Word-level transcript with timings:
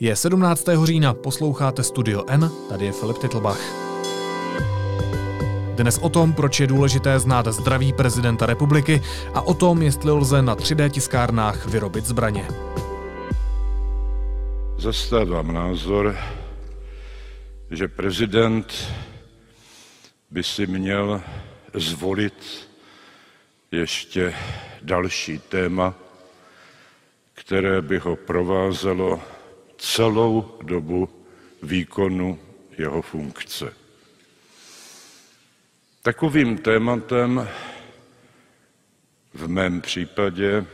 Je 0.00 0.16
17. 0.16 0.64
října, 0.84 1.14
posloucháte 1.14 1.82
Studio 1.82 2.24
N, 2.28 2.50
tady 2.68 2.84
je 2.84 2.92
Filip 2.92 3.18
Titlbach. 3.18 3.60
Dnes 5.76 5.98
o 5.98 6.08
tom, 6.08 6.32
proč 6.32 6.60
je 6.60 6.66
důležité 6.66 7.18
znát 7.18 7.46
zdraví 7.46 7.92
prezidenta 7.92 8.46
republiky 8.46 9.02
a 9.34 9.40
o 9.40 9.54
tom, 9.54 9.82
jestli 9.82 10.10
lze 10.10 10.42
na 10.42 10.56
3D 10.56 10.90
tiskárnách 10.90 11.66
vyrobit 11.66 12.06
zbraně. 12.06 12.48
Zastávám 14.78 15.54
názor, 15.54 16.16
že 17.70 17.88
prezident 17.88 18.74
by 20.30 20.42
si 20.42 20.66
měl 20.66 21.22
zvolit 21.74 22.68
ještě 23.72 24.34
další 24.82 25.38
téma, 25.38 25.94
které 27.34 27.82
by 27.82 27.98
ho 27.98 28.16
provázelo 28.16 29.20
celou 29.84 30.58
dobu 30.62 31.08
výkonu 31.62 32.38
jeho 32.78 33.02
funkce. 33.02 33.72
Takovým 36.02 36.58
tématem 36.58 37.48
v 39.34 39.48
mém 39.48 39.80
případě 39.80 40.66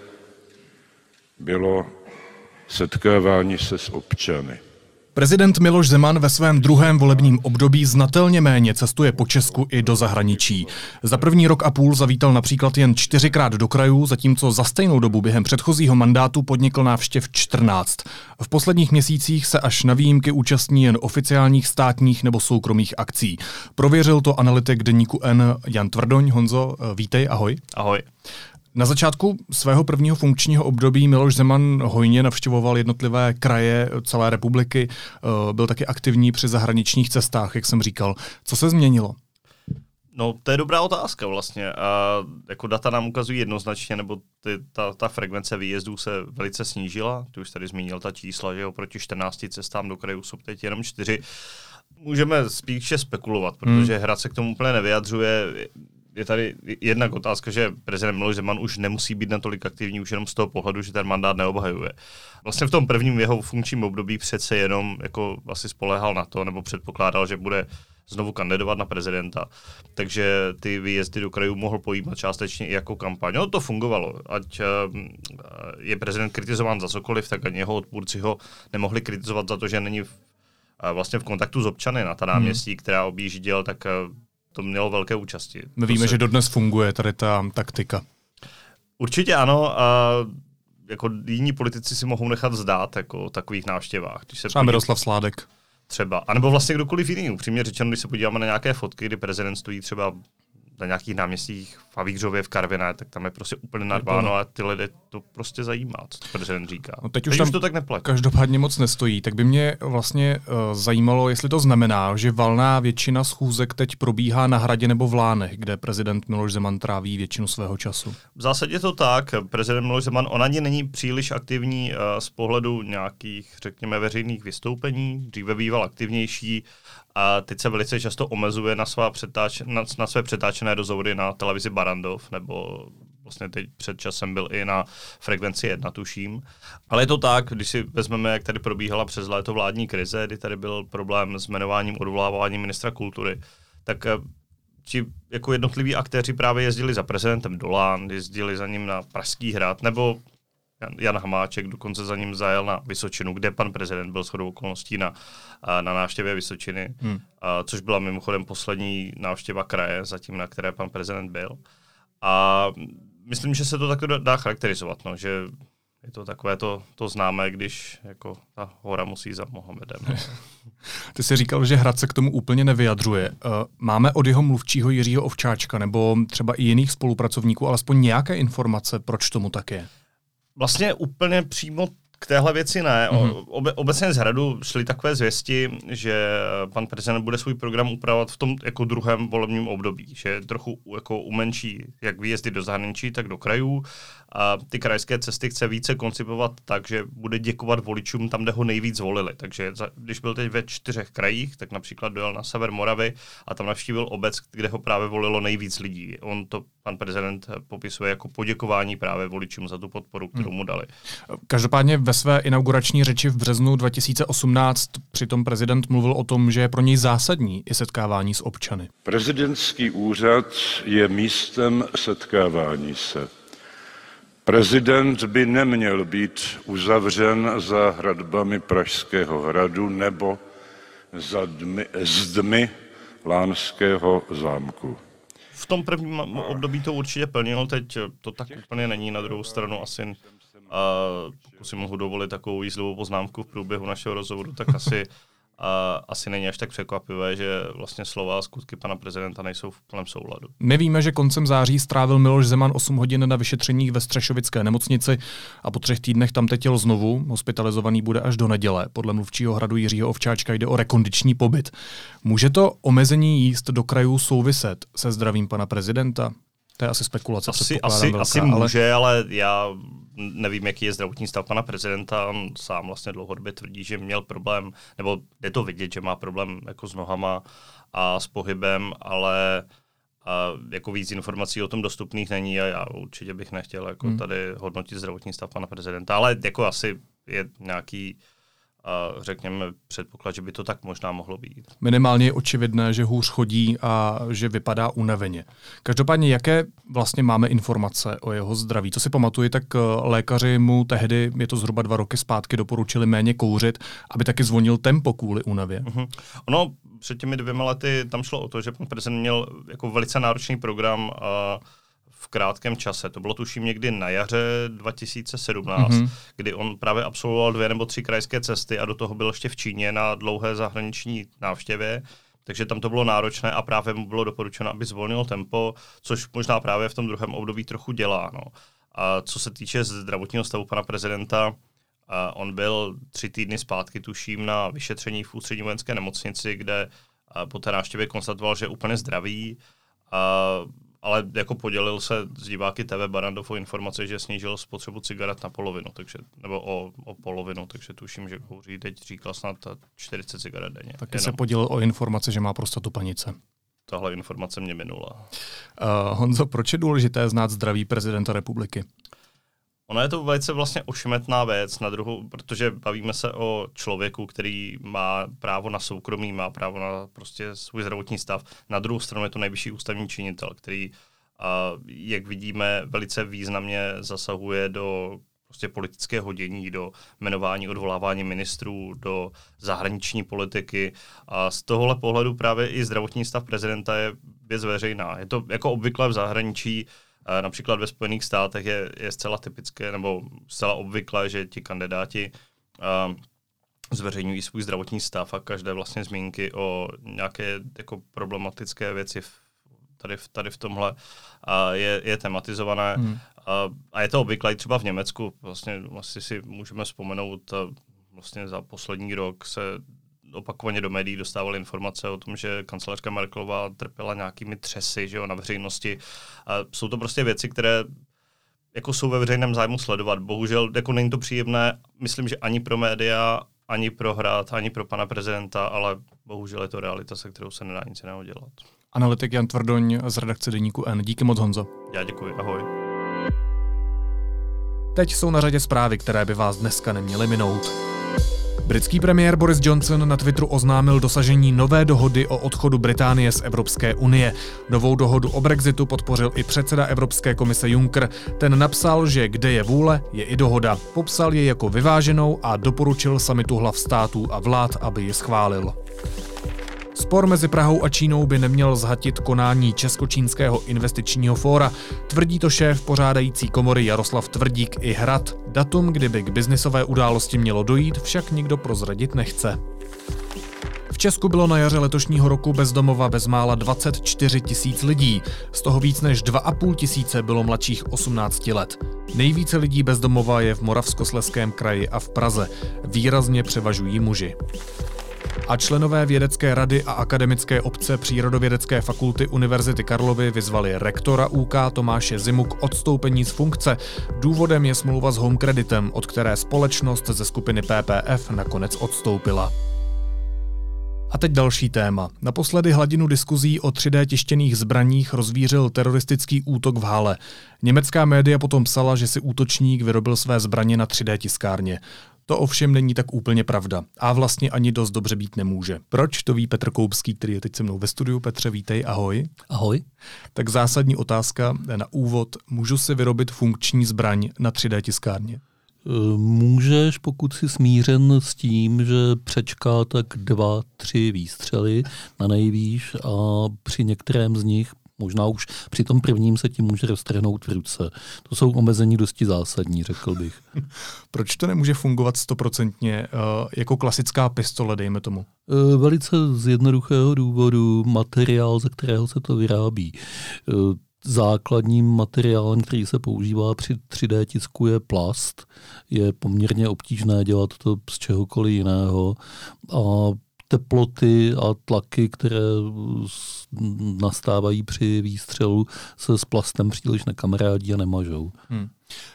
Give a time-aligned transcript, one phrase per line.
[1.38, 1.86] bylo
[2.68, 4.69] setkávání se s občany.
[5.14, 9.96] Prezident Miloš Zeman ve svém druhém volebním období znatelně méně cestuje po Česku i do
[9.96, 10.66] zahraničí.
[11.02, 15.20] Za první rok a půl zavítal například jen čtyřikrát do krajů, zatímco za stejnou dobu
[15.20, 17.96] během předchozího mandátu podnikl návštěv 14.
[18.42, 23.36] V posledních měsících se až na výjimky účastní jen oficiálních státních nebo soukromých akcí.
[23.74, 26.30] Prověřil to analytik deníku N Jan Tvrdoň.
[26.30, 27.56] Honzo, vítej, ahoj.
[27.74, 28.02] Ahoj.
[28.74, 35.52] Na začátku svého prvního funkčního období Miloš Zeman hojně navštěvoval jednotlivé kraje celé republiky, eh,
[35.52, 38.14] byl taky aktivní při zahraničních cestách, jak jsem říkal.
[38.44, 39.14] Co se změnilo?
[40.12, 41.72] No, to je dobrá otázka vlastně.
[41.72, 42.16] A
[42.48, 47.26] jako data nám ukazují jednoznačně, nebo ty, ta, ta frekvence výjezdů se velice snížila.
[47.30, 50.84] Ty už tady zmínil ta čísla, že oproti 14 cestám do krajů jsou teď jenom
[50.84, 51.18] 4.
[51.96, 54.02] Můžeme spíše spekulovat, protože hmm.
[54.02, 55.46] Hrad se k tomu úplně nevyjadřuje
[56.16, 60.26] je tady jednak otázka, že prezident Miloš Zeman už nemusí být natolik aktivní už jenom
[60.26, 61.92] z toho pohledu, že ten mandát neobhajuje.
[62.44, 66.62] Vlastně v tom prvním jeho funkčním období přece jenom jako asi spolehal na to, nebo
[66.62, 67.66] předpokládal, že bude
[68.08, 69.48] znovu kandidovat na prezidenta.
[69.94, 73.34] Takže ty výjezdy do krajů mohl pojímat částečně i jako kampaň.
[73.34, 74.20] No to fungovalo.
[74.26, 75.08] Ať ehm,
[75.78, 78.36] je prezident kritizován za cokoliv, tak ani jeho odpůrci ho
[78.72, 80.10] nemohli kritizovat za to, že není v,
[80.92, 82.76] vlastně v kontaktu s občany na ta náměstí, hmm.
[82.76, 83.86] která objížděl, tak
[84.52, 85.62] to mělo velké účasti.
[85.76, 86.08] My víme, se...
[86.08, 88.02] že dodnes funguje tady ta taktika.
[88.98, 90.10] Určitě ano a
[90.90, 94.22] jako jiní politici si mohou nechat zdát jako takových návštěvách.
[94.28, 94.70] Když se Třeba podívá...
[94.70, 95.48] Miroslav Sládek.
[95.86, 96.18] Třeba.
[96.18, 97.30] A nebo vlastně kdokoliv jiný.
[97.30, 100.12] Upřímně řečeno, když se podíváme na nějaké fotky, kdy prezident stojí třeba
[100.80, 104.62] na nějakých náměstích v Havířově, v Karviné, tak tam je prostě úplně nadváno a ty
[104.62, 106.92] lidé to prostě zajímá, co prezident říká.
[107.02, 108.02] No teď, teď už, tam už to tak neplatí.
[108.02, 113.24] Každopádně moc nestojí, tak by mě vlastně uh, zajímalo, jestli to znamená, že valná většina
[113.24, 117.76] schůzek teď probíhá na hradě nebo v Lánech, kde prezident Miloš Zeman tráví většinu svého
[117.76, 118.14] času.
[118.36, 119.34] V zásadě to tak.
[119.48, 125.26] Prezident Miloš Zeman, on ani není příliš aktivní uh, z pohledu nějakých, řekněme, veřejných vystoupení.
[125.30, 126.64] Dříve býval aktivnější
[127.14, 131.32] a teď se velice často omezuje na, svá přetáč, na, na své přetáčené rozhovory na
[131.32, 132.86] televizi Barandov, nebo
[133.22, 134.84] vlastně teď před časem byl i na
[135.20, 136.42] frekvenci 1, tuším.
[136.88, 140.38] Ale je to tak, když si vezmeme, jak tady probíhala přes léto vládní krize, kdy
[140.38, 143.40] tady byl problém s jmenováním, odvoláváním ministra kultury,
[143.84, 144.10] tak eh,
[144.82, 149.82] ti jako jednotliví aktéři právě jezdili za prezidentem Dolán, jezdili za ním na Pražský hrad,
[149.82, 150.18] nebo
[150.98, 155.14] Jan Hamáček dokonce za ním zajel na Vysočinu, kde pan prezident byl shodou okolností na,
[155.80, 157.20] na návštěvě Vysočiny, hmm.
[157.64, 161.58] což byla mimochodem poslední návštěva kraje, zatím na které pan prezident byl.
[162.22, 162.66] A
[163.24, 165.28] myslím, že se to takto dá charakterizovat, no, že
[166.02, 170.00] je to takové to, to známé, když jako ta hora musí za Mohamedem.
[171.12, 173.30] Ty jsi říkal, že Hrad se k tomu úplně nevyjadřuje.
[173.32, 173.48] Eh,
[173.78, 179.30] máme od jeho mluvčího Jiřího Ovčáčka nebo třeba i jiných spolupracovníků alespoň nějaké informace, proč
[179.30, 179.88] tomu tak je?
[180.56, 181.88] Vlastně úplně přímo
[182.20, 183.08] k téhle věci ne.
[183.12, 183.44] Mm-hmm.
[183.48, 186.28] Obe, obecně z hradu šly takové zvěsti, že
[186.72, 191.20] pan prezident bude svůj program upravovat v tom jako druhém volebním období, že trochu jako
[191.20, 193.82] umenší jak výjezdy do zahraničí, tak do krajů
[194.34, 198.64] a ty krajské cesty chce více koncipovat tak, že bude děkovat voličům tam, kde ho
[198.64, 199.34] nejvíc volili.
[199.36, 203.14] Takže za, když byl teď ve čtyřech krajích, tak například dojel na sever Moravy
[203.48, 206.18] a tam navštívil obec, kde ho právě volilo nejvíc lidí.
[206.20, 210.82] On to pan prezident popisuje jako poděkování právě voličům za tu podporu, kterou mu dali.
[211.46, 216.68] Každopádně ve své inaugurační řeči v březnu 2018 přitom prezident mluvil o tom, že je
[216.68, 218.88] pro něj zásadní i setkávání s občany.
[219.02, 220.46] Prezidentský úřad
[220.84, 223.28] je místem setkávání se
[224.44, 230.38] Prezident by neměl být uzavřen za hradbami Pražského hradu nebo
[231.12, 232.70] za dmy, zdmi
[233.26, 234.96] Lánského zámku.
[235.52, 239.10] V tom prvním období to určitě plnilo, teď to tak úplně není.
[239.10, 240.14] Na druhou stranu asi,
[240.70, 241.04] a
[241.50, 245.04] pokud si mohu dovolit takovou jízdovou poznámku v průběhu našeho rozhovoru, tak asi
[245.60, 249.80] a asi není až tak překvapivé, že vlastně slova a skutky pana prezidenta nejsou v
[249.80, 250.48] plném souladu.
[250.60, 255.18] My víme, že koncem září strávil Miloš Zeman 8 hodin na vyšetřeních ve Střešovické nemocnici
[255.62, 257.24] a po třech týdnech tam tetěl znovu.
[257.28, 258.86] Hospitalizovaný bude až do neděle.
[258.92, 261.70] Podle mluvčího hradu Jiřího Ovčáčka jde o rekondiční pobyt.
[262.24, 266.32] Může to omezení jíst do krajů souviset se zdravím pana prezidenta?
[266.80, 267.50] To je asi spekulace.
[267.50, 269.18] Asi, asi, velká, asi může, ale...
[269.18, 269.68] ale já
[270.16, 272.26] nevím, jaký je zdravotní stav pana prezidenta.
[272.26, 276.60] On sám vlastně dlouhodobě tvrdí, že měl problém, nebo jde to vidět, že má problém
[276.66, 277.42] jako s nohama
[277.92, 279.64] a s pohybem, ale
[280.24, 284.18] a jako víc informací o tom dostupných není a já určitě bych nechtěl jako hmm.
[284.18, 288.18] tady hodnotit zdravotní stav pana prezidenta, ale jako asi je nějaký
[288.84, 291.74] a řekněme předpoklad, že by to tak možná mohlo být.
[291.80, 295.44] Minimálně je očividné, že hůř chodí a že vypadá unaveně.
[295.82, 298.90] Každopádně, jaké vlastně máme informace o jeho zdraví?
[298.90, 303.06] Co si pamatuju, tak eh, lékaři mu tehdy, je to zhruba dva roky zpátky, doporučili
[303.06, 303.78] méně kouřit,
[304.10, 305.80] aby taky zvonil tempo kvůli únavě.
[305.80, 306.08] Uh-huh.
[306.48, 310.20] Ono před těmi dvěma lety tam šlo o to, že pan prezident měl jako velice
[310.20, 311.58] náročný program a
[312.22, 313.10] v krátkém čase.
[313.10, 316.10] To bylo tuším někdy na jaře 2017, mm-hmm.
[316.36, 319.56] kdy on právě absolvoval dvě nebo tři krajské cesty a do toho byl ještě v
[319.56, 322.02] Číně na dlouhé zahraniční návštěvě.
[322.44, 326.60] Takže tam to bylo náročné a právě mu bylo doporučeno, aby zvolnil tempo, což možná
[326.60, 328.30] právě v tom druhém období trochu dělá.
[328.32, 328.40] No.
[328.94, 331.54] A co se týče zdravotního stavu pana prezidenta,
[332.34, 336.90] on byl tři týdny zpátky, tuším, na vyšetření v ústřední vojenské nemocnici, kde
[337.50, 339.58] po té návštěvě konstatoval, že je úplně zdravý.
[340.12, 340.60] A
[341.02, 345.50] ale jako podělil se s diváky TV Barandov o informaci, že snížil spotřebu cigaret na
[345.50, 349.56] polovinu, takže, nebo o, o polovinu, takže tuším, že kouří teď říkal snad
[349.96, 350.92] 40 cigaret denně.
[350.98, 351.24] Taky jenom.
[351.24, 353.34] se podělil o informaci, že má prostatu panice.
[353.84, 355.10] Tahle informace mě minula.
[355.12, 358.84] Uh, Honzo, proč je důležité znát zdraví prezidenta republiky?
[359.90, 364.76] Ono je to velice vlastně ošmetná věc, na druhou, protože bavíme se o člověku, který
[364.80, 368.44] má právo na soukromí, má právo na prostě svůj zdravotní stav.
[368.68, 370.90] Na druhou stranu je to nejvyšší ústavní činitel, který,
[371.86, 380.22] jak vidíme, velice významně zasahuje do prostě politické dění, do jmenování, odvolávání ministrů, do zahraniční
[380.22, 380.92] politiky.
[381.28, 384.12] A z tohohle pohledu právě i zdravotní stav prezidenta je
[384.46, 385.18] věc veřejná.
[385.18, 386.86] Je to jako obvykle v zahraničí,
[387.40, 392.32] Například ve Spojených státech je, je zcela typické nebo zcela obvyklé, že ti kandidáti
[392.78, 393.14] uh,
[393.92, 399.32] zveřejňují svůj zdravotní stav a každé vlastně zmínky o nějaké jako problematické věci v,
[399.96, 400.96] tady, v, tady v tomhle uh,
[401.72, 402.94] je, je tematizované.
[402.94, 403.12] Hmm.
[403.12, 403.18] Uh,
[403.92, 405.34] a je to obvyklé třeba v Německu.
[405.42, 407.54] Vlastně, vlastně si můžeme vzpomenout,
[408.12, 409.60] vlastně za poslední rok se
[410.32, 415.26] opakovaně do médií dostávali informace o tom, že kancelářka Merkelová trpěla nějakými třesy že jo,
[415.26, 415.98] na veřejnosti.
[416.46, 417.84] A jsou to prostě věci, které
[418.74, 420.18] jako jsou ve veřejném zájmu sledovat.
[420.18, 424.84] Bohužel jako není to příjemné, myslím, že ani pro média, ani pro hrad, ani pro
[424.84, 425.96] pana prezidenta, ale
[426.26, 428.52] bohužel je to realita, se kterou se nedá nic jiného dělat.
[428.92, 431.02] Analytik Jan Tvrdoň z redakce Deníku N.
[431.02, 431.66] Díky moc, Honzo.
[431.94, 432.62] Já děkuji, ahoj.
[434.96, 437.70] Teď jsou na řadě zprávy, které by vás dneska neměly minout.
[438.70, 443.94] Britský premiér Boris Johnson na Twitteru oznámil dosažení nové dohody o odchodu Británie z Evropské
[443.94, 444.32] unie.
[444.70, 448.08] Novou dohodu o Brexitu podpořil i předseda Evropské komise Juncker.
[448.38, 450.78] Ten napsal, že kde je vůle, je i dohoda.
[450.94, 455.72] Popsal je jako vyváženou a doporučil samitu hlav států a vlád, aby ji schválil.
[457.00, 461.72] Spor mezi Prahou a Čínou by neměl zhatit konání Českočínského investičního fóra,
[462.06, 465.36] tvrdí to šéf pořádající komory Jaroslav Tvrdík i Hrad.
[465.48, 469.58] Datum, kdyby k biznisové události mělo dojít, však nikdo prozradit nechce.
[470.92, 476.00] V Česku bylo na jaře letošního roku bezdomova bezmála 24 tisíc lidí, z toho víc
[476.00, 478.84] než 2,5 tisíce bylo mladších 18 let.
[479.14, 482.48] Nejvíce lidí bezdomova je v Moravskosleském kraji a v Praze.
[482.84, 484.34] Výrazně převažují muži
[485.48, 492.18] a členové vědecké rady a akademické obce Přírodovědecké fakulty Univerzity Karlovy vyzvali rektora UK Tomáše
[492.18, 493.76] Zimu k odstoupení z funkce.
[494.20, 499.52] Důvodem je smlouva s Home Creditem, od které společnost ze skupiny PPF nakonec odstoupila.
[501.10, 502.08] A teď další téma.
[502.22, 507.18] Naposledy hladinu diskuzí o 3D tištěných zbraních rozvířil teroristický útok v Hale.
[507.62, 511.80] Německá média potom psala, že si útočník vyrobil své zbraně na 3D tiskárně.
[512.30, 515.78] To ovšem není tak úplně pravda a vlastně ani dost dobře být nemůže.
[515.88, 518.20] Proč, to ví Petr Koubský, který je teď se mnou ve studiu.
[518.20, 519.24] Petře, vítej, ahoj.
[519.48, 519.84] Ahoj.
[520.32, 522.36] Tak zásadní otázka na úvod.
[522.50, 525.34] Můžu si vyrobit funkční zbraň na 3D tiskárně?
[525.34, 525.40] E,
[526.16, 528.94] můžeš, pokud jsi smířen s tím, že
[529.24, 531.82] přečká tak dva, tři výstřely
[532.20, 533.08] na nejvýš a
[533.62, 537.90] při některém z nich Možná už při tom prvním se ti může roztrhnout v ruce.
[538.28, 540.40] To jsou omezení dosti zásadní, řekl bych.
[541.10, 545.24] Proč to nemůže fungovat stoprocentně uh, jako klasická pistole, dejme tomu?
[545.46, 549.92] Uh, velice z jednoduchého důvodu materiál, ze kterého se to vyrábí.
[550.46, 555.46] Uh, základním materiálem, který se používá při 3D tisku, je plast.
[555.90, 559.14] Je poměrně obtížné dělat to z čehokoliv jiného.
[559.72, 560.10] A
[560.50, 562.40] teploty a tlaky, které
[564.00, 565.66] nastávají při výstřelu,
[565.96, 568.32] se s plastem příliš nekamarádí a nemažou.
[568.48, 568.68] Hmm.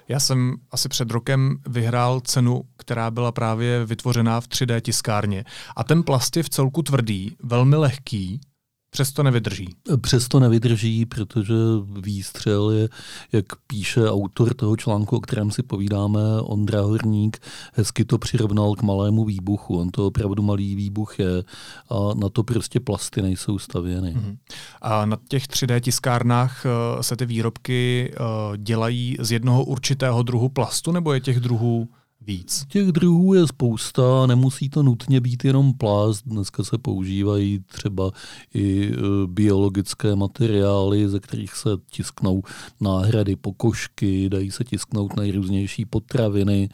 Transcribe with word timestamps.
Já 0.08 0.20
jsem 0.20 0.56
asi 0.72 0.90
před 0.90 1.12
rokem 1.12 1.58
vyhrál 1.68 2.20
cenu, 2.22 2.62
která 2.78 3.12
byla 3.12 3.32
právě 3.32 3.86
vytvořená 3.86 4.42
v 4.42 4.48
3D 4.48 4.82
tiskárně. 4.82 5.46
A 5.76 5.84
ten 5.84 6.04
plast 6.04 6.38
je 6.38 6.44
v 6.44 6.50
celku 6.50 6.82
tvrdý, 6.82 7.36
velmi 7.44 7.76
lehký, 7.76 8.42
Přesto 8.96 9.24
nevydrží. 9.24 9.76
Přesto 10.02 10.40
nevydrží, 10.40 11.06
protože 11.06 11.54
výstřel 12.02 12.72
je, 12.72 12.90
jak 13.32 13.46
píše 13.68 14.10
autor 14.10 14.54
toho 14.54 14.76
článku, 14.76 15.18
o 15.18 15.20
kterém 15.20 15.52
si 15.52 15.64
povídáme, 15.64 16.20
Ondra 16.42 16.82
Horník, 16.82 17.38
hezky 17.74 18.06
to 18.06 18.18
přirovnal 18.18 18.76
k 18.76 18.82
malému 18.82 19.26
výbuchu. 19.26 19.80
On 19.80 19.90
to 19.90 20.08
opravdu 20.08 20.44
malý 20.44 20.76
výbuch 20.76 21.20
je 21.20 21.44
a 21.90 22.14
na 22.16 22.30
to 22.30 22.44
prostě 22.44 22.80
plasty 22.80 23.22
nejsou 23.22 23.60
stavěny. 23.60 24.16
Uh-huh. 24.16 24.38
A 24.82 25.06
na 25.06 25.18
těch 25.30 25.48
3D 25.48 25.80
tiskárnách 25.80 26.66
eh, 26.66 27.04
se 27.04 27.16
ty 27.16 27.26
výrobky 27.26 28.12
eh, 28.14 28.18
dělají 28.58 29.18
z 29.20 29.32
jednoho 29.32 29.64
určitého 29.64 30.24
druhu 30.24 30.50
plastu, 30.50 30.92
nebo 30.92 31.14
je 31.14 31.20
těch 31.20 31.40
druhů 31.40 31.90
víc? 32.22 32.66
Těch 32.68 32.88
druhů 32.88 33.34
je 33.34 33.48
spousta, 33.48 34.28
nemusí 34.28 34.70
to 34.70 34.84
nutně 34.84 35.22
být 35.22 35.46
jenom 35.46 35.74
plast. 35.74 36.24
Dneska 36.26 36.64
se 36.64 36.78
používají 36.78 37.60
třeba 37.60 38.12
i 38.54 38.92
e, 38.92 38.96
biologické 39.28 40.16
materiály, 40.16 41.10
ze 41.10 41.20
kterých 41.20 41.54
se 41.54 41.70
tisknou 41.92 42.44
náhrady 42.82 43.36
pokožky, 43.36 44.30
dají 44.30 44.52
se 44.52 44.64
tisknout 44.64 45.16
nejrůznější 45.16 45.86
potraviny, 45.86 46.70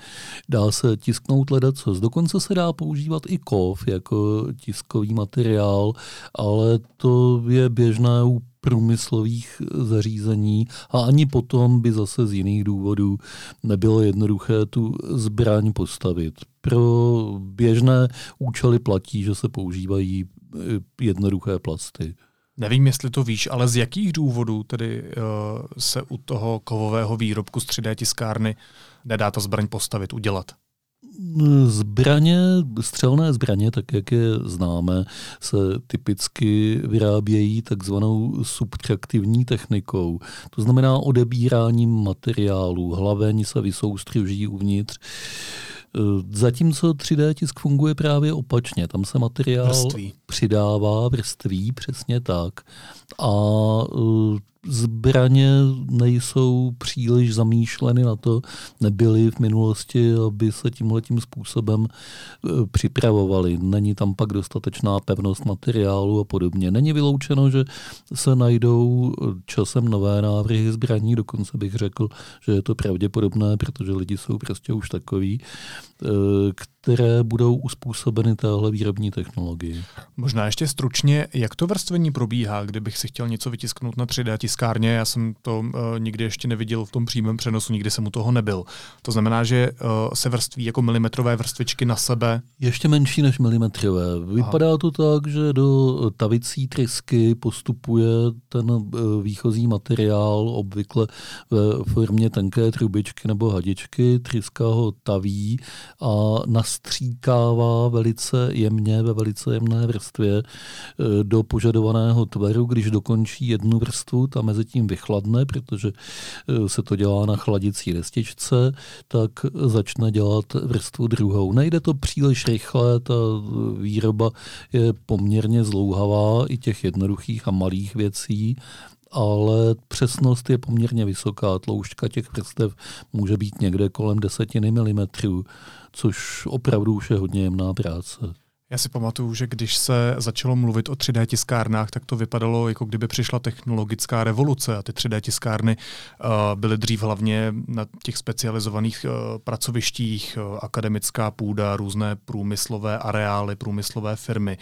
dá 0.49 0.71
se 0.71 0.97
tisknout 0.97 1.51
ledacos. 1.51 1.99
Dokonce 1.99 2.39
se 2.39 2.55
dá 2.55 2.73
používat 2.73 3.23
i 3.27 3.37
kov 3.37 3.87
jako 3.87 4.47
tiskový 4.59 5.13
materiál, 5.13 5.93
ale 6.35 6.79
to 6.97 7.43
je 7.47 7.69
běžné 7.69 8.23
u 8.23 8.41
průmyslových 8.61 9.61
zařízení 9.73 10.67
a 10.89 10.99
ani 10.99 11.25
potom 11.25 11.81
by 11.81 11.91
zase 11.91 12.27
z 12.27 12.33
jiných 12.33 12.63
důvodů 12.63 13.17
nebylo 13.63 14.01
jednoduché 14.01 14.65
tu 14.65 14.95
zbraň 15.09 15.73
postavit. 15.73 16.33
Pro 16.61 17.35
běžné 17.39 18.07
účely 18.39 18.79
platí, 18.79 19.23
že 19.23 19.35
se 19.35 19.49
používají 19.49 20.25
eh, 20.25 20.59
jednoduché 21.01 21.59
plasty. 21.59 22.15
Nevím, 22.57 22.87
jestli 22.87 23.09
to 23.09 23.23
víš, 23.23 23.47
ale 23.51 23.67
z 23.67 23.75
jakých 23.75 24.13
důvodů 24.13 24.63
tedy 24.63 25.03
uh, 25.03 25.13
se 25.77 26.01
u 26.01 26.17
toho 26.17 26.59
kovového 26.59 27.17
výrobku 27.17 27.59
z 27.59 27.65
3D 27.65 27.95
tiskárny 27.95 28.55
nedá 29.05 29.31
ta 29.31 29.41
zbraň 29.41 29.67
postavit, 29.67 30.13
udělat? 30.13 30.51
Zbraně, 31.65 32.39
střelné 32.81 33.33
zbraně, 33.33 33.71
tak 33.71 33.93
jak 33.93 34.11
je 34.11 34.33
známe, 34.45 35.05
se 35.39 35.57
typicky 35.87 36.81
vyrábějí 36.87 37.61
takzvanou 37.61 38.43
subtraktivní 38.43 39.45
technikou. 39.45 40.19
To 40.49 40.61
znamená 40.61 40.97
odebíráním 40.97 42.03
materiálu. 42.03 42.95
Hlaveň 42.95 43.43
se 43.43 43.61
vysoustřuží 43.61 44.47
uvnitř. 44.47 44.99
Zatímco 46.31 46.91
3D 46.93 47.33
tisk 47.33 47.59
funguje 47.59 47.95
právě 47.95 48.33
opačně. 48.33 48.87
Tam 48.87 49.05
se 49.05 49.19
materiál 49.19 49.65
vrství. 49.65 50.13
přidává 50.25 51.09
vrství, 51.09 51.71
přesně 51.71 52.19
tak. 52.19 52.53
A 53.19 53.29
zbraně 54.67 55.51
nejsou 55.89 56.71
příliš 56.77 57.33
zamýšleny 57.33 58.03
na 58.03 58.15
to, 58.15 58.41
nebyly 58.81 59.31
v 59.31 59.39
minulosti, 59.39 60.13
aby 60.27 60.51
se 60.51 60.71
tímhletím 60.71 61.21
způsobem 61.21 61.85
e, 61.85 62.67
připravovali. 62.71 63.57
Není 63.61 63.95
tam 63.95 64.15
pak 64.15 64.33
dostatečná 64.33 64.99
pevnost 64.99 65.45
materiálu 65.45 66.19
a 66.19 66.23
podobně. 66.23 66.71
Není 66.71 66.93
vyloučeno, 66.93 67.49
že 67.49 67.63
se 68.13 68.35
najdou 68.35 69.13
časem 69.45 69.85
nové 69.85 70.21
návrhy 70.21 70.71
zbraní, 70.71 71.15
dokonce 71.15 71.57
bych 71.57 71.75
řekl, 71.75 72.07
že 72.45 72.51
je 72.51 72.61
to 72.61 72.75
pravděpodobné, 72.75 73.57
protože 73.57 73.91
lidi 73.91 74.17
jsou 74.17 74.37
prostě 74.37 74.73
už 74.73 74.89
takový, 74.89 75.39
e, 76.03 76.07
které 76.81 77.23
budou 77.23 77.55
uspůsobeny 77.55 78.35
téhle 78.35 78.71
výrobní 78.71 79.11
technologii. 79.11 79.83
Možná 80.17 80.45
ještě 80.45 80.67
stručně, 80.67 81.27
jak 81.33 81.55
to 81.55 81.67
vrstvení 81.67 82.11
probíhá, 82.11 82.65
kdybych 82.65 82.97
si 82.97 83.07
chtěl 83.07 83.27
něco 83.27 83.49
vytisknout 83.49 83.97
na 83.97 84.05
3D 84.05 84.37
tiskárně, 84.37 84.89
já 84.89 85.05
jsem 85.05 85.33
to 85.41 85.59
uh, 85.59 85.71
nikdy 85.97 86.23
ještě 86.23 86.47
neviděl 86.47 86.85
v 86.85 86.91
tom 86.91 87.05
přímém 87.05 87.37
přenosu, 87.37 87.73
nikdy 87.73 87.91
jsem 87.91 88.07
u 88.07 88.09
toho 88.09 88.31
nebyl. 88.31 88.63
To 89.01 89.11
znamená, 89.11 89.43
že 89.43 89.71
uh, 89.71 89.87
se 90.13 90.29
vrství 90.29 90.65
jako 90.65 90.81
milimetrové 90.81 91.35
vrstvičky 91.35 91.85
na 91.85 91.95
sebe? 91.95 92.41
Ještě 92.59 92.87
menší 92.87 93.21
než 93.21 93.39
milimetrové. 93.39 94.19
Vypadá 94.33 94.67
Aha. 94.67 94.77
to 94.77 94.91
tak, 94.91 95.27
že 95.27 95.53
do 95.53 96.11
tavicí 96.17 96.67
trysky 96.67 97.35
postupuje 97.35 98.07
ten 98.49 98.71
uh, 98.71 98.87
výchozí 99.21 99.67
materiál 99.67 100.49
obvykle 100.49 101.07
ve 101.51 101.83
formě 101.93 102.29
tenké 102.29 102.71
trubičky 102.71 103.27
nebo 103.27 103.49
hadičky, 103.49 104.19
tryska 104.19 104.63
ho 104.63 104.91
taví 105.03 105.59
a 106.01 106.07
na 106.47 106.63
nastříkává 106.71 107.87
velice 107.87 108.49
jemně, 108.53 109.03
ve 109.03 109.13
velice 109.13 109.53
jemné 109.53 109.87
vrstvě 109.87 110.37
e, 110.37 110.43
do 111.23 111.43
požadovaného 111.43 112.25
tvaru. 112.25 112.65
Když 112.65 112.91
dokončí 112.91 113.47
jednu 113.47 113.79
vrstvu, 113.79 114.27
ta 114.27 114.41
mezi 114.41 114.65
tím 114.65 114.87
vychladne, 114.87 115.45
protože 115.45 115.91
e, 115.91 116.69
se 116.69 116.83
to 116.83 116.95
dělá 116.95 117.25
na 117.25 117.35
chladicí 117.35 117.93
destičce, 117.93 118.55
tak 119.07 119.31
začne 119.65 120.11
dělat 120.11 120.53
vrstvu 120.53 121.07
druhou. 121.07 121.53
Nejde 121.53 121.79
to 121.79 121.93
příliš 121.93 122.47
rychle, 122.47 122.99
ta 122.99 123.13
výroba 123.77 124.31
je 124.73 124.93
poměrně 125.05 125.63
zlouhavá 125.63 126.45
i 126.49 126.57
těch 126.57 126.83
jednoduchých 126.83 127.47
a 127.47 127.51
malých 127.51 127.95
věcí, 127.95 128.55
ale 129.11 129.75
přesnost 129.87 130.49
je 130.49 130.57
poměrně 130.57 131.05
vysoká. 131.05 131.59
Tloušťka 131.59 132.07
těch 132.07 132.33
vrstev 132.33 132.75
může 133.13 133.37
být 133.37 133.61
někde 133.61 133.89
kolem 133.89 134.19
desetiny 134.19 134.71
milimetrů 134.71 135.45
což 135.91 136.45
opravdu 136.45 136.93
už 136.93 137.09
je 137.09 137.17
hodně 137.17 137.43
jemná 137.43 137.73
práce. 137.73 138.19
Já 138.69 138.77
si 138.77 138.89
pamatuju, 138.89 139.33
že 139.33 139.47
když 139.47 139.77
se 139.77 140.15
začalo 140.17 140.55
mluvit 140.55 140.89
o 140.89 140.93
3D 140.93 141.25
tiskárnách, 141.25 141.91
tak 141.91 142.05
to 142.05 142.15
vypadalo, 142.15 142.69
jako 142.69 142.85
kdyby 142.85 143.07
přišla 143.07 143.39
technologická 143.39 144.23
revoluce 144.23 144.77
a 144.77 144.83
ty 144.83 144.91
3D 144.91 145.21
tiskárny 145.21 145.77
uh, 145.77 146.29
byly 146.59 146.77
dřív 146.77 147.01
hlavně 147.01 147.53
na 147.67 147.85
těch 148.03 148.17
specializovaných 148.17 149.05
uh, 149.05 149.39
pracovištích, 149.43 150.37
uh, 150.37 150.59
akademická 150.61 151.31
půda, 151.31 151.75
různé 151.75 152.15
průmyslové 152.15 152.99
areály, 152.99 153.55
průmyslové 153.55 154.15
firmy. 154.15 154.57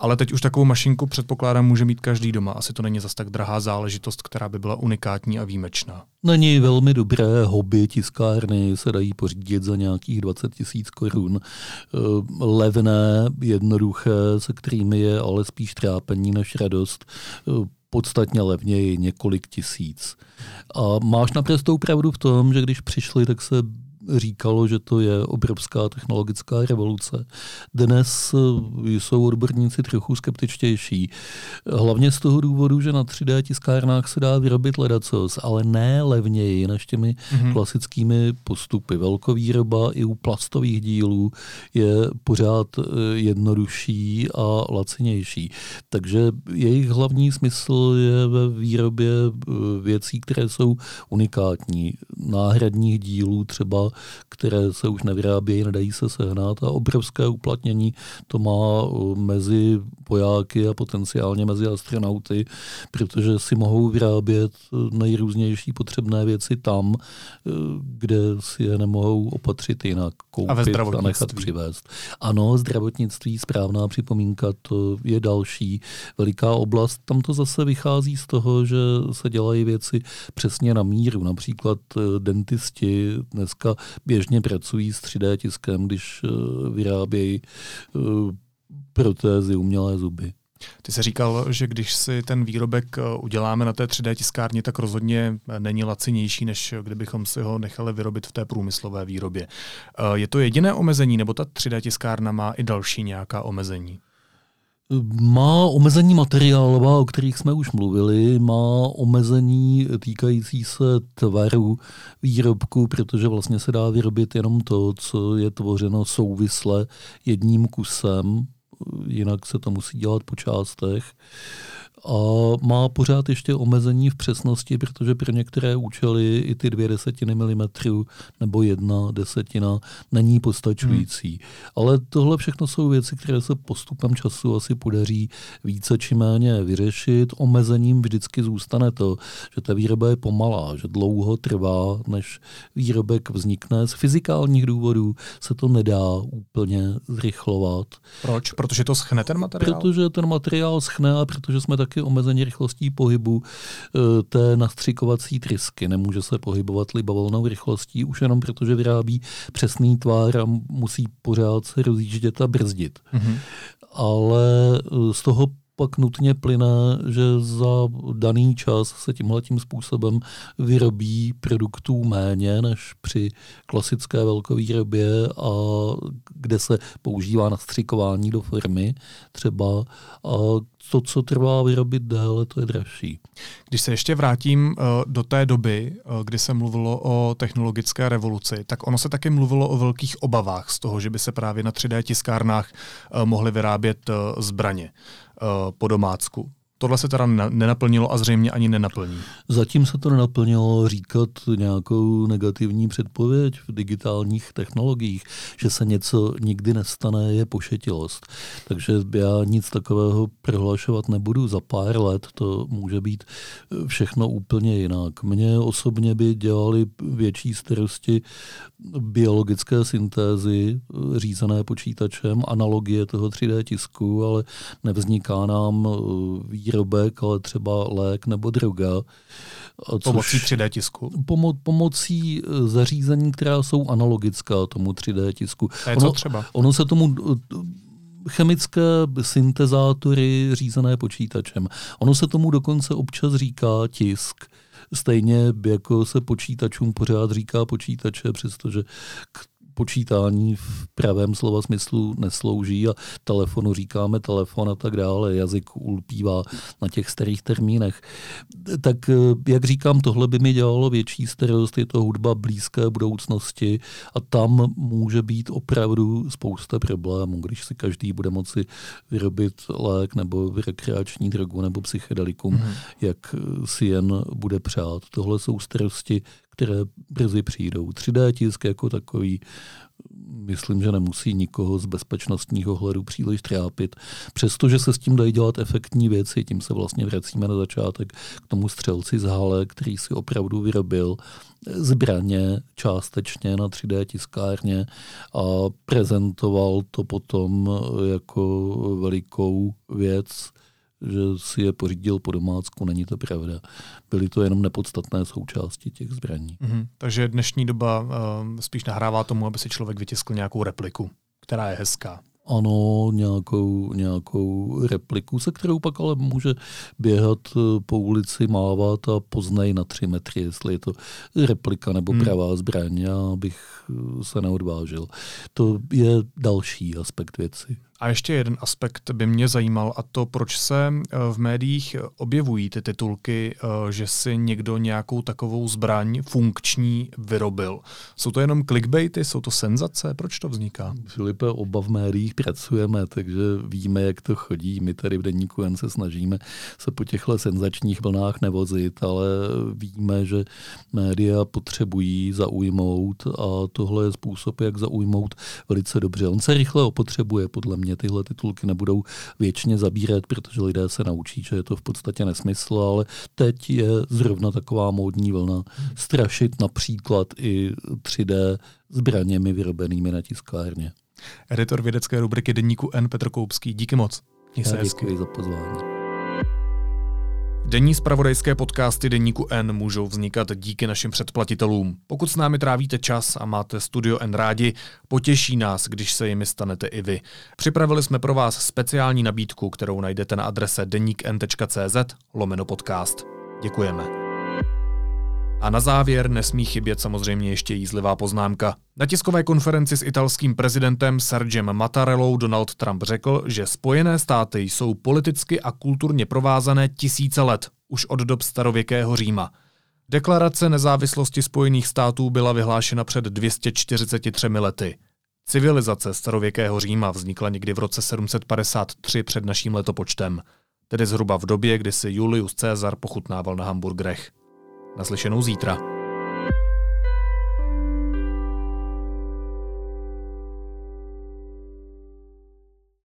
Ale 0.00 0.16
teď 0.16 0.32
už 0.32 0.40
takovou 0.40 0.64
mašinku 0.64 1.06
předpokládám 1.06 1.66
může 1.66 1.84
mít 1.84 2.00
každý 2.00 2.32
doma. 2.32 2.52
Asi 2.52 2.72
to 2.72 2.82
není 2.82 3.00
zas 3.00 3.14
tak 3.14 3.30
drahá 3.30 3.60
záležitost, 3.60 4.22
která 4.22 4.48
by 4.48 4.58
byla 4.58 4.74
unikátní 4.74 5.38
a 5.38 5.44
výjimečná. 5.44 6.04
Není 6.22 6.60
velmi 6.60 6.94
dobré 6.94 7.44
hobby 7.44 7.88
tiskárny, 7.88 8.76
se 8.76 8.92
dají 8.92 9.14
pořídit 9.14 9.62
za 9.62 9.76
nějakých 9.76 10.20
20 10.20 10.54
tisíc 10.54 10.90
korun. 10.90 11.40
Eh, 11.40 11.98
levné, 12.44 13.28
jednoduché, 13.42 14.10
se 14.38 14.52
kterými 14.52 14.98
je 14.98 15.20
ale 15.20 15.44
spíš 15.44 15.74
trápení 15.74 16.30
než 16.30 16.54
radost 16.54 17.04
eh, 17.48 17.68
podstatně 17.90 18.42
levněji, 18.42 18.98
několik 18.98 19.46
tisíc. 19.46 20.16
A 20.74 21.04
máš 21.04 21.32
naprostou 21.32 21.78
pravdu 21.78 22.10
v 22.10 22.18
tom, 22.18 22.52
že 22.52 22.62
když 22.62 22.80
přišli, 22.80 23.26
tak 23.26 23.42
se 23.42 23.62
říkalo, 24.08 24.68
že 24.68 24.78
to 24.78 25.00
je 25.00 25.22
obrovská 25.22 25.88
technologická 25.88 26.56
revoluce. 26.66 27.26
Dnes 27.74 28.34
eh, 28.34 28.90
jsou 28.90 29.26
odborníci 29.26 29.82
trochu 29.82 30.16
skeptičtější. 30.16 31.10
Hlavně 31.66 32.10
z 32.10 32.20
toho 32.20 32.40
důvodu, 32.40 32.80
že 32.80 32.92
na 32.92 33.04
3D 33.04 33.42
tiskárnách 33.42 34.08
se 34.08 34.20
dá 34.20 34.38
vyrobit 34.38 34.78
ledacos, 34.78 35.38
ale 35.42 35.64
ne 35.64 36.02
levněji 36.02 36.66
než 36.66 36.86
těmi 36.86 37.14
mm-hmm. 37.14 37.52
klasickými 37.52 38.32
postupy. 38.44 38.96
Velkovýroba 38.96 39.92
i 39.92 40.04
u 40.04 40.14
plastových 40.14 40.80
dílů 40.80 41.30
je 41.74 41.94
pořád 42.24 42.66
eh, 42.78 42.82
jednodušší 43.14 44.28
a 44.34 44.72
lacinější. 44.72 45.52
Takže 45.88 46.32
jejich 46.54 46.88
hlavní 46.88 47.32
smysl 47.32 47.94
je 47.98 48.26
ve 48.26 48.48
výrobě 48.48 49.10
eh, 49.26 49.52
věcí, 49.82 50.20
které 50.20 50.48
jsou 50.48 50.76
unikátní. 51.08 51.94
Náhradních 52.16 52.98
dílů 52.98 53.44
třeba 53.44 53.89
které 54.28 54.72
se 54.72 54.88
už 54.88 55.02
nevyrábějí, 55.02 55.64
nedají 55.64 55.92
se 55.92 56.08
sehnat 56.08 56.62
a 56.62 56.70
obrovské 56.70 57.28
uplatnění 57.28 57.94
to 58.26 58.38
má 58.38 58.88
mezi 59.14 59.80
vojáky 60.08 60.68
a 60.68 60.74
potenciálně 60.74 61.46
mezi 61.46 61.66
astronauty, 61.66 62.44
protože 62.90 63.38
si 63.38 63.54
mohou 63.54 63.88
vyrábět 63.88 64.52
nejrůznější 64.92 65.72
potřebné 65.72 66.24
věci 66.24 66.56
tam, 66.56 66.94
kde 67.98 68.18
si 68.40 68.62
je 68.62 68.78
nemohou 68.78 69.28
opatřit 69.28 69.84
jinak, 69.84 70.14
koupit 70.30 70.76
a, 70.76 70.98
a 70.98 71.02
nechat 71.02 71.32
přivést. 71.32 71.88
Ano, 72.20 72.58
zdravotnictví, 72.58 73.38
správná 73.38 73.88
připomínka, 73.88 74.48
to 74.62 74.96
je 75.04 75.20
další 75.20 75.80
veliká 76.18 76.52
oblast. 76.52 77.00
Tam 77.04 77.20
to 77.20 77.32
zase 77.32 77.64
vychází 77.64 78.16
z 78.16 78.26
toho, 78.26 78.64
že 78.64 78.76
se 79.12 79.30
dělají 79.30 79.64
věci 79.64 80.02
přesně 80.34 80.74
na 80.74 80.82
míru. 80.82 81.24
Například 81.24 81.78
dentisti 82.18 83.14
dneska 83.30 83.74
běžně 84.06 84.40
pracují 84.40 84.92
s 84.92 85.00
3D 85.00 85.36
tiskem, 85.36 85.86
když 85.86 86.20
eh, 86.24 86.28
vyrábějí 86.70 87.42
eh, 87.96 88.00
protézy, 88.92 89.56
umělé 89.56 89.98
zuby. 89.98 90.32
Ty 90.82 90.92
se 90.92 91.02
říkal, 91.02 91.52
že 91.52 91.66
když 91.66 91.94
si 91.94 92.22
ten 92.22 92.44
výrobek 92.44 92.96
uděláme 93.20 93.64
na 93.64 93.72
té 93.72 93.84
3D 93.84 94.14
tiskárně, 94.14 94.62
tak 94.62 94.78
rozhodně 94.78 95.38
není 95.58 95.84
lacinější, 95.84 96.44
než 96.44 96.74
kdybychom 96.82 97.26
si 97.26 97.40
ho 97.40 97.58
nechali 97.58 97.92
vyrobit 97.92 98.26
v 98.26 98.32
té 98.32 98.44
průmyslové 98.44 99.04
výrobě. 99.04 99.48
Je 100.14 100.28
to 100.28 100.38
jediné 100.38 100.72
omezení, 100.72 101.16
nebo 101.16 101.34
ta 101.34 101.44
3D 101.44 101.80
tiskárna 101.80 102.32
má 102.32 102.50
i 102.50 102.62
další 102.62 103.02
nějaká 103.02 103.42
omezení? 103.42 104.00
Má 105.20 105.64
omezení 105.64 106.14
materiálová, 106.14 106.98
o 106.98 107.04
kterých 107.04 107.38
jsme 107.38 107.52
už 107.52 107.72
mluvili, 107.72 108.38
má 108.38 108.88
omezení 108.94 109.88
týkající 110.00 110.64
se 110.64 110.84
tvaru 111.14 111.78
výrobku, 112.22 112.86
protože 112.86 113.28
vlastně 113.28 113.58
se 113.58 113.72
dá 113.72 113.90
vyrobit 113.90 114.34
jenom 114.34 114.60
to, 114.60 114.92
co 114.92 115.36
je 115.36 115.50
tvořeno 115.50 116.04
souvisle 116.04 116.86
jedním 117.26 117.68
kusem, 117.68 118.46
jinak 119.06 119.46
se 119.46 119.58
to 119.58 119.70
musí 119.70 119.98
dělat 119.98 120.22
po 120.24 120.36
částech 120.36 121.04
a 122.04 122.16
má 122.66 122.88
pořád 122.88 123.28
ještě 123.28 123.54
omezení 123.54 124.10
v 124.10 124.14
přesnosti, 124.14 124.78
protože 124.78 125.14
pro 125.14 125.32
některé 125.32 125.76
účely 125.76 126.38
i 126.38 126.54
ty 126.54 126.70
dvě 126.70 126.88
desetiny 126.88 127.34
milimetru 127.34 128.06
nebo 128.40 128.62
jedna 128.62 129.10
desetina 129.12 129.78
není 130.12 130.40
postačující. 130.40 131.28
Hmm. 131.28 131.38
Ale 131.76 131.98
tohle 132.08 132.36
všechno 132.36 132.66
jsou 132.66 132.88
věci, 132.88 133.16
které 133.16 133.40
se 133.40 133.54
postupem 133.54 134.14
času 134.14 134.56
asi 134.56 134.74
podaří 134.74 135.28
více 135.64 135.98
či 135.98 136.14
méně 136.14 136.62
vyřešit. 136.64 137.32
Omezením 137.36 138.02
vždycky 138.02 138.42
zůstane 138.42 138.90
to, 138.90 139.16
že 139.54 139.60
ta 139.60 139.74
výroba 139.74 140.08
je 140.08 140.16
pomalá, 140.16 140.76
že 140.76 140.88
dlouho 140.88 141.36
trvá, 141.36 142.00
než 142.06 142.40
výrobek 142.76 143.30
vznikne. 143.30 143.86
Z 143.86 143.92
fyzikálních 143.92 144.66
důvodů 144.66 145.14
se 145.40 145.54
to 145.54 145.68
nedá 145.68 146.14
úplně 146.32 146.94
zrychlovat. 147.08 147.86
Proč? 148.22 148.52
Protože 148.52 148.84
to 148.84 148.94
schne 148.94 149.24
ten 149.24 149.38
materiál? 149.38 149.80
Protože 149.80 150.10
ten 150.10 150.26
materiál 150.26 150.80
schne 150.80 151.12
a 151.12 151.26
protože 151.26 151.60
jsme 151.60 151.76
tak 151.76 151.89
taky 151.90 152.02
omezení 152.02 152.44
rychlostí 152.44 152.90
pohybu 152.90 153.42
e, 153.42 154.22
té 154.22 154.56
nastřikovací 154.56 155.40
trysky. 155.40 155.88
Nemůže 155.88 156.22
se 156.22 156.38
pohybovat 156.38 156.94
libovolnou 156.94 157.46
rychlostí 157.46 158.04
už 158.04 158.22
jenom 158.22 158.40
proto, 158.40 158.66
že 158.66 158.74
vyrábí 158.74 159.20
přesný 159.52 159.96
tvár 159.96 160.36
a 160.36 160.44
musí 160.68 161.04
pořád 161.22 161.64
se 161.64 161.82
rozjíždět 161.82 162.40
a 162.40 162.46
brzdit. 162.46 162.98
Mm-hmm. 163.14 163.38
Ale 163.92 164.78
e, 164.78 165.14
z 165.14 165.22
toho 165.22 165.46
pak 165.80 165.98
nutně 165.98 166.34
plyne, 166.34 166.98
že 167.08 167.22
za 167.38 167.88
daný 168.12 168.54
čas 168.54 168.88
se 168.88 169.12
tímhle 169.12 169.42
tím 169.42 169.60
způsobem 169.60 170.20
vyrobí 170.58 171.32
produktů 171.40 172.04
méně 172.04 172.62
než 172.62 172.94
při 173.00 173.28
klasické 173.66 174.24
velkovýrobě, 174.24 175.06
a 175.28 175.50
kde 176.34 176.58
se 176.58 176.78
používá 177.02 177.48
nastřikování 177.48 178.30
do 178.30 178.40
firmy 178.40 178.94
třeba. 179.32 179.84
A 180.24 180.36
to, 180.90 181.00
co 181.00 181.22
trvá 181.22 181.62
vyrobit 181.62 182.02
déle, 182.02 182.46
to 182.46 182.60
je 182.60 182.66
dražší. 182.66 183.20
Když 183.68 183.82
se 183.82 183.90
ještě 183.90 184.14
vrátím 184.14 184.66
uh, 184.78 184.84
do 185.06 185.22
té 185.22 185.46
doby, 185.46 185.92
uh, 186.04 186.24
kdy 186.24 186.38
se 186.38 186.54
mluvilo 186.54 187.00
o 187.02 187.34
technologické 187.34 188.08
revoluci, 188.08 188.64
tak 188.66 188.86
ono 188.86 188.98
se 188.98 189.08
taky 189.08 189.30
mluvilo 189.30 189.68
o 189.68 189.78
velkých 189.78 190.22
obavách 190.22 190.70
z 190.70 190.78
toho, 190.78 191.00
že 191.00 191.10
by 191.10 191.18
se 191.18 191.32
právě 191.32 191.62
na 191.62 191.72
3D 191.72 192.02
tiskárnách 192.02 192.72
uh, 193.14 193.24
mohly 193.24 193.50
vyrábět 193.50 194.10
zbraně 194.38 194.92
po 195.78 195.88
domácku. 195.88 196.50
Tohle 196.82 196.98
se 196.98 197.08
teda 197.08 197.26
nenaplnilo 197.48 198.12
a 198.12 198.18
zřejmě 198.18 198.50
ani 198.50 198.68
nenaplní. 198.68 199.16
Zatím 199.48 199.86
se 199.86 199.98
to 199.98 200.10
nenaplnilo 200.10 200.88
říkat 200.88 201.28
nějakou 201.56 202.26
negativní 202.26 202.88
předpověď 202.88 203.60
v 203.68 203.72
digitálních 203.72 204.52
technologiích, 204.52 205.22
že 205.60 205.70
se 205.70 205.84
něco 205.84 206.34
nikdy 206.40 206.74
nestane, 206.74 207.34
je 207.34 207.46
pošetilost. 207.46 208.26
Takže 208.68 208.92
já 209.14 209.44
nic 209.44 209.70
takového 209.70 210.26
prohlašovat 210.42 211.08
nebudu. 211.08 211.48
Za 211.48 211.60
pár 211.60 212.00
let 212.00 212.26
to 212.34 212.66
může 212.68 213.00
být 213.00 213.24
všechno 213.86 214.28
úplně 214.28 214.78
jinak. 214.78 215.22
Mně 215.22 215.58
osobně 215.58 216.14
by 216.14 216.34
dělali 216.34 216.86
větší 217.02 217.54
starosti 217.54 218.22
biologické 218.98 219.84
syntézy 219.84 220.80
řízené 221.16 221.64
počítačem, 221.64 222.42
analogie 222.48 223.06
toho 223.06 223.28
3D 223.28 223.62
tisku, 223.62 224.24
ale 224.24 224.44
nevzniká 224.84 225.46
nám 225.46 225.88
výrobek, 226.70 227.22
ale 227.22 227.40
třeba 227.40 227.88
lék 227.88 228.26
nebo 228.26 228.50
droga. 228.50 229.00
Což 229.90 230.04
pomocí 230.04 230.38
3D 230.38 230.68
tisku? 230.68 231.10
Pomo- 231.24 231.58
pomocí 231.62 232.42
e, 232.42 232.68
zařízení, 232.68 233.32
která 233.32 233.62
jsou 233.62 233.88
analogická 233.88 234.54
tomu 234.66 234.92
3D 234.92 235.32
tisku. 235.32 235.68
A 235.86 235.90
je 235.90 235.96
ono, 235.96 236.06
co 236.06 236.12
třeba? 236.12 236.44
Ono 236.52 236.72
se 236.72 236.84
tomu 236.84 237.14
e, 237.32 237.34
chemické 238.28 238.80
syntezátory 239.22 240.50
řízené 240.52 240.96
počítačem. 240.96 241.68
Ono 241.98 242.14
se 242.14 242.26
tomu 242.26 242.50
dokonce 242.50 242.94
občas 242.94 243.34
říká 243.34 243.68
tisk. 243.88 244.36
Stejně 244.94 245.44
jako 245.66 246.06
se 246.06 246.20
počítačům 246.20 246.92
pořád 246.92 247.30
říká 247.30 247.64
počítače, 247.64 248.32
přestože 248.32 248.82
k 249.32 249.46
počítání 249.80 250.56
v 250.56 250.86
pravém 250.94 251.34
slova 251.34 251.62
smyslu 251.62 252.14
neslouží 252.18 252.88
a 252.88 252.92
telefonu 253.24 253.74
říkáme 253.74 254.20
telefon 254.20 254.68
a 254.68 254.74
tak 254.74 254.96
dále. 254.96 255.36
Jazyk 255.36 255.76
ulpívá 255.76 256.42
na 256.82 256.88
těch 256.88 257.10
starých 257.10 257.42
termínech. 257.42 258.00
Tak 258.80 259.08
eh, 259.08 259.14
jak 259.48 259.64
říkám, 259.64 260.00
tohle 260.00 260.28
by 260.28 260.38
mi 260.38 260.52
dělalo 260.52 260.90
větší 260.90 261.26
starost, 261.26 261.78
je 261.78 261.86
to 261.86 262.02
hudba 262.02 262.34
blízké 262.34 262.90
budoucnosti 262.90 263.80
a 264.14 264.20
tam 264.20 264.74
může 264.76 265.22
být 265.22 265.50
opravdu 265.50 266.30
spousta 266.30 266.78
problémů, 266.78 267.40
když 267.40 267.64
si 267.64 267.74
každý 267.74 268.12
bude 268.12 268.30
moci 268.30 268.64
vyrobit 269.10 269.54
lék 269.68 270.14
nebo 270.14 270.52
rekreační 270.66 271.30
drogu 271.30 271.60
nebo 271.60 271.80
psychedelikum, 271.80 272.54
mm. 272.54 272.72
jak 273.00 273.34
si 273.64 273.86
jen 273.86 274.22
bude 274.34 274.60
přát. 274.60 275.02
Tohle 275.10 275.38
jsou 275.38 275.58
starosti, 275.58 276.22
které 276.50 276.76
brzy 277.10 277.42
přijdou. 277.42 277.90
3D 277.90 278.32
tisk 278.32 278.64
jako 278.64 278.88
takový 278.88 279.40
myslím, 280.26 280.82
že 280.82 280.92
nemusí 280.92 281.34
nikoho 281.34 281.78
z 281.78 281.86
bezpečnostního 281.86 282.76
hledu 282.76 283.02
příliš 283.02 283.42
trápit. 283.42 283.96
Přestože 284.32 284.78
se 284.78 284.92
s 284.92 284.98
tím 284.98 285.16
dají 285.16 285.32
dělat 285.32 285.58
efektní 285.58 286.08
věci, 286.08 286.44
tím 286.44 286.60
se 286.60 286.74
vlastně 286.74 287.06
vracíme 287.06 287.48
na 287.48 287.56
začátek 287.56 288.12
k 288.12 288.46
tomu 288.48 288.68
střelci 288.68 289.18
z 289.18 289.24
Hale, 289.24 289.66
který 289.66 289.96
si 289.96 290.14
opravdu 290.14 290.60
vyrobil 290.60 291.16
zbraně 291.66 292.60
částečně 292.74 293.56
na 293.56 293.68
3D 293.68 294.04
tiskárně 294.04 294.86
a 295.34 295.42
prezentoval 295.84 296.82
to 296.90 297.04
potom 297.04 297.70
jako 298.12 298.98
velikou 299.00 299.74
věc, 299.88 300.50
že 301.02 301.20
si 301.36 301.62
je 301.62 301.72
pořídil 301.72 302.18
po 302.18 302.32
domácku, 302.32 302.84
není 302.84 303.04
to 303.04 303.16
pravda. 303.16 303.60
Byly 304.10 304.28
to 304.28 304.42
jenom 304.42 304.62
nepodstatné 304.62 305.24
součásti 305.24 305.90
těch 305.90 306.10
zbraní. 306.10 306.56
Mm-hmm. 306.60 306.86
Takže 306.98 307.28
dnešní 307.28 307.66
doba 307.66 308.00
uh, 308.00 308.08
spíš 308.60 308.84
nahrává 308.84 309.24
tomu, 309.24 309.46
aby 309.46 309.58
si 309.58 309.68
člověk 309.68 309.98
vytiskl 309.98 310.34
nějakou 310.34 310.62
repliku, 310.62 311.10
která 311.40 311.70
je 311.70 311.76
hezká. 311.76 312.20
Ano, 312.46 313.10
nějakou, 313.12 313.92
nějakou 313.92 314.78
repliku, 314.86 315.38
se 315.38 315.50
kterou 315.50 315.78
pak 315.78 316.00
ale 316.00 316.14
může 316.14 316.54
běhat 316.98 317.38
eh, 317.56 317.60
po 317.86 317.98
ulici, 317.98 318.46
mávat 318.46 319.08
a 319.08 319.20
poznej 319.20 319.74
na 319.74 319.84
tři 319.84 320.06
metry, 320.06 320.42
jestli 320.42 320.74
je 320.74 320.78
to 320.78 320.92
replika 321.36 321.92
nebo 321.92 322.12
hmm. 322.12 322.20
pravá 322.20 322.56
zbraň. 322.56 322.98
Já 322.98 323.36
bych 323.36 323.58
eh, 323.90 324.24
se 324.24 324.40
neodvážil. 324.40 325.06
To 325.54 325.78
je 325.92 326.10
další 326.36 326.96
aspekt 326.96 327.38
věci. 327.38 327.76
A 328.00 328.08
ještě 328.08 328.32
jeden 328.32 328.56
aspekt 328.60 329.10
by 329.10 329.26
mě 329.26 329.48
zajímal, 329.48 329.92
a 329.96 330.02
to, 330.02 330.26
proč 330.26 330.58
se 330.58 330.92
eh, 330.92 331.16
v 331.32 331.38
médiích 331.38 331.96
objevují 332.16 332.70
ty 332.70 332.82
titulky, 332.82 333.56
eh, 333.56 333.92
že 333.92 334.06
si 334.06 334.36
někdo 334.36 334.76
nějakou 334.76 335.22
takovou 335.22 335.68
zbraň 335.68 336.22
funkční 336.22 337.08
vyrobil. 337.18 337.80
Jsou 338.16 338.30
to 338.30 338.40
jenom 338.40 338.64
clickbaity, 338.64 339.24
jsou 339.24 339.40
to 339.40 339.50
senzace? 339.50 340.14
Proč 340.14 340.38
to 340.38 340.48
vzniká? 340.48 340.94
Filipe, 341.06 341.46
oba 341.46 341.82
v 341.82 341.88
médiích 341.88 342.34
pracujeme, 342.34 343.06
takže 343.06 343.40
víme, 343.68 344.02
jak 344.02 344.20
to 344.20 344.34
chodí. 344.34 344.80
My 344.80 344.94
tady 344.94 345.18
v 345.18 345.22
Denníku 345.22 345.62
jen 345.62 345.76
se 345.76 345.90
snažíme 345.90 346.38
se 346.78 346.90
po 346.90 347.04
těchto 347.04 347.38
senzačních 347.38 348.00
vlnách 348.00 348.40
nevozit, 348.40 349.02
ale 349.02 349.26
víme, 349.74 350.26
že 350.26 350.44
média 350.92 351.44
potřebují 351.44 352.32
zaujmout 352.32 353.26
a 353.26 353.66
tohle 353.72 354.04
je 354.04 354.12
způsob, 354.12 354.60
jak 354.60 354.78
zaujmout 354.78 355.34
velice 355.68 356.00
dobře. 356.00 356.28
On 356.28 356.40
se 356.40 356.54
rychle 356.54 356.82
opotřebuje, 356.82 357.48
podle 357.48 357.76
mě 357.76 357.89
tyhle 357.96 358.24
titulky 358.24 358.66
nebudou 358.66 359.02
věčně 359.38 359.78
zabírat, 359.78 360.26
protože 360.26 360.62
lidé 360.62 360.88
se 360.88 361.04
naučí, 361.04 361.42
že 361.42 361.56
je 361.56 361.62
to 361.62 361.76
v 361.76 361.82
podstatě 361.82 362.24
nesmysl, 362.24 362.74
ale 362.74 363.04
teď 363.34 363.70
je 363.70 363.88
zrovna 364.08 364.50
taková 364.50 364.90
módní 364.90 365.32
vlna 365.32 365.62
strašit 365.94 366.60
například 366.60 367.28
i 367.38 367.72
3D 368.02 368.58
zbraněmi 368.90 369.52
vyrobenými 369.52 370.12
na 370.12 370.22
tiskárně. 370.22 370.92
Editor 371.50 371.82
vědecké 371.82 372.20
rubriky 372.20 372.54
Deníku 372.54 372.90
N 372.94 373.08
Petr 373.08 373.30
Koupský, 373.30 373.74
díky 373.74 373.96
moc. 373.96 374.22
Děkuji 374.82 375.18
za 375.18 375.26
pozvání. 375.26 375.99
Denní 377.70 377.94
spravodajské 377.94 378.54
podcasty 378.54 379.08
Deníku 379.08 379.46
N 379.50 379.72
můžou 379.72 380.06
vznikat 380.06 380.48
díky 380.54 380.86
našim 380.86 381.10
předplatitelům. 381.10 381.96
Pokud 382.06 382.26
s 382.30 382.36
námi 382.36 382.58
trávíte 382.58 382.98
čas 382.98 383.36
a 383.40 383.46
máte 383.46 383.80
Studio 383.80 384.18
N 384.20 384.34
rádi, 384.34 384.72
potěší 385.08 385.56
nás, 385.56 385.88
když 385.88 386.12
se 386.12 386.28
jimi 386.28 386.46
stanete 386.46 386.86
i 386.86 387.02
vy. 387.02 387.20
Připravili 387.56 388.02
jsme 388.02 388.18
pro 388.18 388.34
vás 388.34 388.66
speciální 388.66 389.22
nabídku, 389.22 389.70
kterou 389.70 390.00
najdete 390.00 390.36
na 390.36 390.44
adrese 390.44 390.86
deníkn.cz 390.86 391.96
lomeno 392.34 392.64
podcast. 392.64 393.26
Děkujeme. 393.62 394.29
A 395.60 395.70
na 395.70 395.80
závěr 395.80 396.30
nesmí 396.30 396.64
chybět 396.64 397.00
samozřejmě 397.00 397.50
ještě 397.50 397.74
jízlivá 397.74 398.16
poznámka. 398.16 398.76
Na 398.96 399.06
tiskové 399.06 399.42
konferenci 399.42 399.96
s 399.96 400.02
italským 400.02 400.54
prezidentem 400.54 401.20
Sergem 401.20 401.72
Mattarellou 401.72 402.36
Donald 402.36 402.74
Trump 402.74 403.02
řekl, 403.02 403.44
že 403.46 403.66
Spojené 403.66 404.18
státy 404.18 404.60
jsou 404.60 404.94
politicky 404.94 405.60
a 405.60 405.72
kulturně 405.72 406.26
provázané 406.26 406.88
tisíce 406.88 407.42
let, 407.42 407.68
už 407.88 408.04
od 408.04 408.20
dob 408.20 408.42
starověkého 408.42 409.16
Říma. 409.16 409.50
Deklarace 410.08 410.68
nezávislosti 410.68 411.42
Spojených 411.42 411.86
států 411.86 412.30
byla 412.30 412.52
vyhlášena 412.52 413.04
před 413.04 413.24
243 413.24 414.46
lety. 414.46 414.98
Civilizace 415.46 416.14
starověkého 416.14 416.80
Říma 416.80 417.10
vznikla 417.10 417.48
někdy 417.48 417.72
v 417.72 417.78
roce 417.78 418.02
753 418.02 419.22
před 419.22 419.44
naším 419.44 419.74
letopočtem, 419.74 420.42
tedy 420.88 421.06
zhruba 421.06 421.38
v 421.38 421.46
době, 421.46 421.78
kdy 421.78 421.92
si 421.92 422.10
Julius 422.10 422.54
Caesar 422.54 422.96
pochutnával 422.96 423.56
na 423.56 423.64
hamburgerech. 423.64 424.30
Naslyšenou 424.96 425.42
zítra. 425.42 425.99